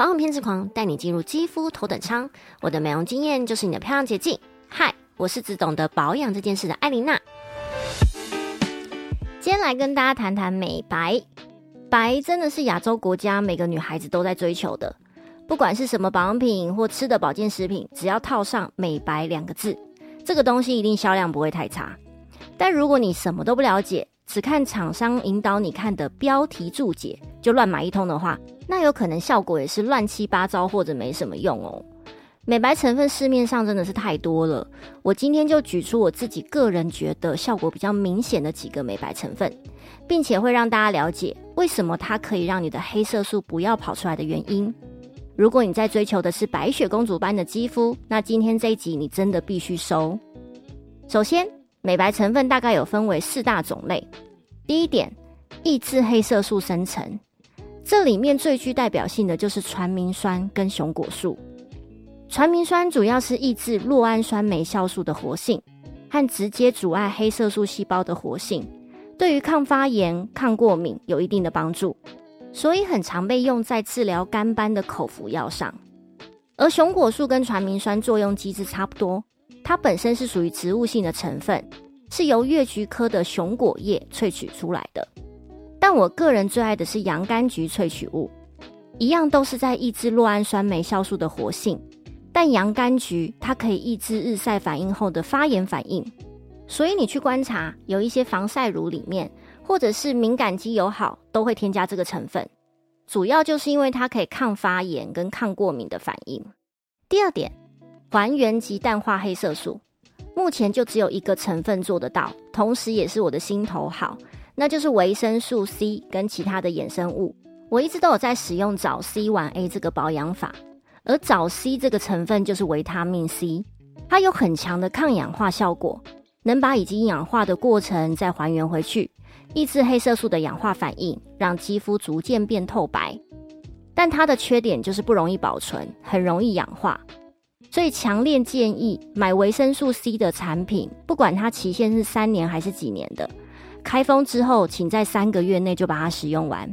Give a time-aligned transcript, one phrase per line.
[0.00, 2.30] 保养偏执狂带你进入肌肤头等舱，
[2.62, 4.40] 我的美容经验就是你的漂亮捷径。
[4.66, 7.20] 嗨，我是只懂得保养这件事的艾琳娜。
[9.42, 11.20] 今天来跟大家谈谈美白。
[11.90, 14.96] 白真的是亚洲国家每个女孩子都在追求的，
[15.46, 19.76] 不管是什么保养品或吃的保健食品，只要套上“美白”两个字，
[20.24, 21.94] 这个东西一定销量不会太差。
[22.56, 31.84] 但如果你什么都不了解，只看厂商引导你看的标题注解就乱买一通的话，那有可能效果也是乱七八糟或者没什么用哦。
[32.46, 34.66] 美白成分市面上真的是太多了，
[35.02, 39.52] 我今天就举出我自己个人觉得效果比较明显的几个美白成分，
[40.08, 44.74] 并且会让大家了解为什么它可以让你的黑色素不要跑出来的原因。
[45.36, 50.18] 如果你在追求的是白雪公主般的肌肤，那今天这一集你真的必须收。
[51.08, 51.46] 首先。
[51.82, 54.06] 美白成分大概有分为四大种类。
[54.66, 55.10] 第一点，
[55.62, 57.18] 抑制黑色素生成，
[57.90, 61.36] 这里面最具代表性的就是传明酸跟熊果素。
[62.28, 65.60] 传明酸主要是抑制酪氨酸酶酵素的活性，
[66.08, 68.64] 和直接阻碍黑色素细胞的活性，
[69.18, 71.96] 对于抗发炎、抗过敏有一定的帮助，
[72.52, 75.74] 所以很常被用在治疗肝斑的口服药上。
[76.54, 79.20] 而熊果素跟传明酸作用机制差不多。
[79.64, 81.68] 它本身是属于植物性的成分，
[82.12, 85.08] 是由月菊科的熊果叶萃取出来的。
[85.92, 88.30] 但我个人最爱的是洋甘菊萃取物，
[88.98, 91.76] 一样都是在抑制酪氨酸酶酵素的活性。
[92.32, 96.00] 但洋甘菊它可以抑制日晒反应后的发炎反应，
[96.68, 99.28] 所以你去观察有一些防晒乳里面，
[99.64, 102.48] 或者是敏感肌友好，都会添加这个成分。
[103.08, 106.40] 主要就是因为它可以抗发炎跟抗过敏的反应。
[107.08, 107.50] 第二点。
[108.12, 109.80] 还原及淡化黑色素，
[110.36, 114.16] 目前就只有一个成分做得到，同时也是我的心头好，
[114.60, 117.34] 那就是维生素 C 跟其他的衍生物。
[117.70, 120.54] 我一直都有在使用早 C 晚 A 这个保养法，
[121.02, 123.64] 而早 C 这个成分就是维他命 C，
[124.06, 125.98] 它有很强的抗氧化效果，
[126.42, 129.10] 能把已经氧化的过程再还原回去，
[129.54, 133.18] 抑制黑色素的氧化反应，让肌肤逐渐变透白。
[133.94, 137.00] 但它的缺点就是不容易保存，很容易氧化。
[137.70, 143.30] 所以强烈建议买维生素 C 的产品，不管它期限是三年还是几年的，
[143.82, 146.70] 开封之后，请在三个月内就把它使用完。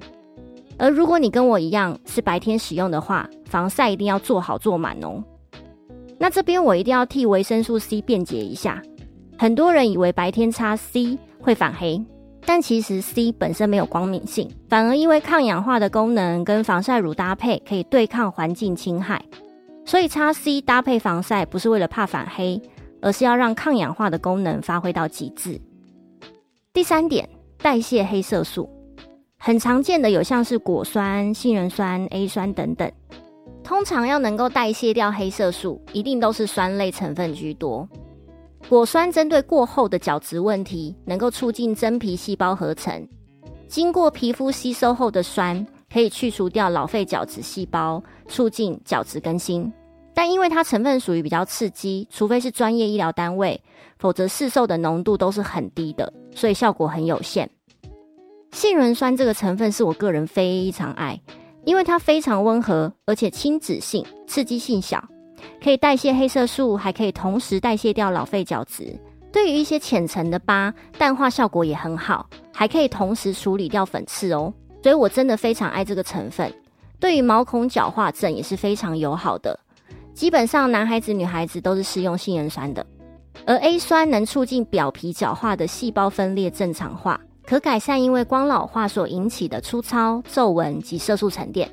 [0.77, 5.23] 而如果你跟我一样是白天使用的话，防晒一定要做好做满哦。
[6.19, 8.81] 那这边我一定要替维生素 C 辩解一下，
[9.37, 12.03] 很多人以为白天擦 C 会反黑，
[12.45, 19.23] 但其实 C 本身没有光敏性，反而因为抗氧化的功能跟防晒乳搭配，可以对抗环境侵害。
[19.85, 22.61] 所以，擦 C 搭配防晒不是为了怕反黑，
[23.01, 25.59] 而是要让抗氧化的功能发挥到极致。
[26.77, 27.27] 第三点，
[27.57, 28.69] 代谢黑色素，
[29.39, 32.91] 很常见的有像是果酸、杏仁酸、A 酸等等。
[33.63, 37.89] 通常要能够代谢掉黑色素，一定都是酸类成分居多。
[38.69, 43.07] 果酸针对过厚的角质问题，能够促进真皮细胞合成。
[43.67, 45.65] 经过皮肤吸收后的酸。
[45.91, 49.73] 可以去除掉老废角质细胞，促进角质更新。
[50.13, 53.59] 但因为它成分属于比较刺激，除非是专业医疗单位，
[53.97, 57.49] 否则市售的浓度都是很低的，所以效果很有限。
[58.51, 61.19] 杏仁酸这个成分是我个人非常爱，
[61.65, 65.03] 因为它非常温和，而且亲脂性，刺激性小，
[65.63, 68.97] 可以代谢黑色素，还可以同时代谢掉老废角质。
[69.31, 74.51] 对于一些浅层的疤，淡化效果也很好，还可以同时处理掉粉刺哦。
[74.81, 76.51] 所以我真的非常爱这个成分，
[76.97, 79.59] 对于毛孔角化症也是非常友好的。
[80.13, 82.83] 基本上男孩子、女孩子都是适用杏仁酸的，
[83.47, 91.71] 而 A 酸能促进表皮角化的细胞分裂正常化，可改善因为光老化所引起的粗糙、皱纹及色素沉淀。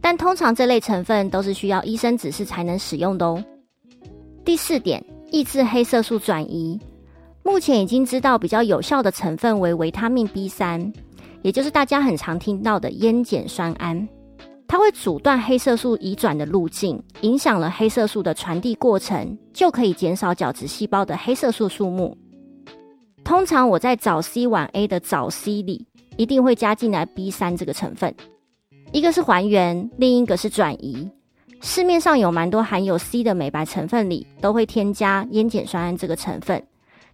[0.00, 3.42] 但通常这类成分都是需要医生指示才能使用的哦。
[4.44, 5.00] 第四点，
[5.30, 6.76] 抑制黑色素转移，
[7.44, 10.92] 目前已经知道比较有效的成分为维他命 B 三。
[11.42, 14.08] 也就是大家很常听到的烟碱酸胺，
[14.68, 22.16] 它会阻断黑色素移转的路径，影响了黑色素的传递过程，就可以减少角质细胞的黑色素数目。
[23.24, 25.86] 通常我在早 C 晚 A 的早 C 里，
[26.16, 28.14] 一定会加进来 B 三这个成分，
[28.92, 31.08] 一个是还原，另一个是转移。
[31.60, 36.62] 市面上有蛮多含有 C 的美白成分里，都会添加烟碱酸胺这个成分，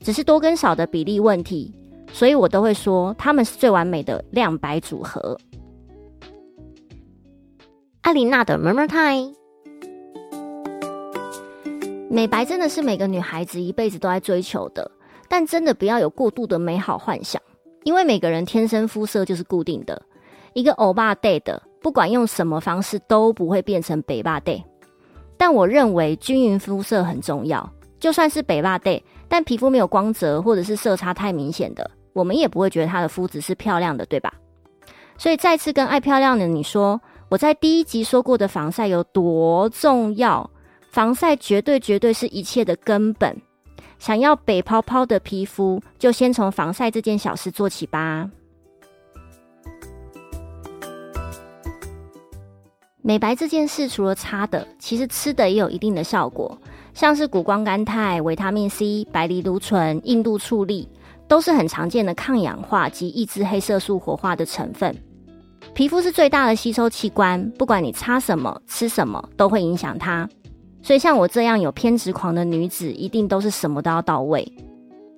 [0.01, 1.73] 只是多跟少的比例问题。
[2.13, 5.39] 所以我都会说，它们是最完美的亮白组合。
[8.03, 9.33] 艾琳娜的 Murmur Time，
[12.11, 14.91] 美白真的是每个女孩子一辈子都在追求的，
[15.29, 17.41] 但真的不要有过度的美好幻想，
[17.85, 20.03] 因为每个人天生肤色就是固定的，
[20.53, 24.61] 一个欧巴 day 的，不管用什么方式都不会变成北巴 day。
[25.37, 34.35] 但我认为均匀肤色很重要，就算是北巴 day，但皮肤没有光泽或者是色差太明显的，我们也不会觉得她的肤质是漂亮的，对吧？
[35.17, 37.01] 所以再次跟爱漂亮的你说，
[37.33, 40.51] 我在第一集说过的防晒有多重要，
[40.91, 43.35] 防晒绝对绝对是一切的根本。
[43.99, 48.31] 想要北泡泡的皮肤，就先从防晒这件小事做起吧。
[53.01, 56.59] 美白这件事，除了擦的，其实吃的也有一定的效果。
[56.93, 60.87] 像是谷胱甘肽、维他命 C、白藜芦醇、印度醋栗，
[61.27, 64.95] 都是很常见的抗氧化及抑制黑色素活化的成分。
[65.75, 70.29] 皮肤是最大的吸收器官，不管你擦什么、吃什么，都会影响它。
[70.83, 74.47] 所以，像我这样有偏执狂的女子，一定都是什么都要到位。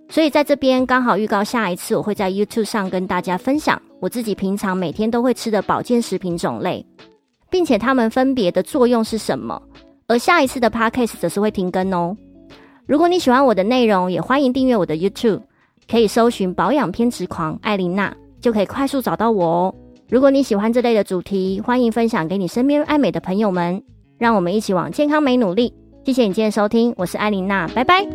[0.08, 6.86] 所以，在这边刚好预告下一次，我会在 YouTube 上跟大家分享我自己平常每天都会吃的保健食品种类，
[7.50, 9.60] 并且它们分别的作用是什么。
[10.06, 12.16] 而下一次的 Podcast 则是会停更哦。
[12.86, 15.40] 如果你喜欢我的内容，也欢迎订阅我的 YouTube，
[15.90, 19.74] 可以搜寻“保养偏执狂艾琳娜”，就可以快速找到我哦。
[20.14, 23.82] 如果你喜欢这类的主题，欢迎分享给你身边爱美的朋友们。
[24.16, 25.74] 让我们一起往健康美努力。
[26.04, 28.06] 谢谢你今天收听，我是艾琳娜，拜拜。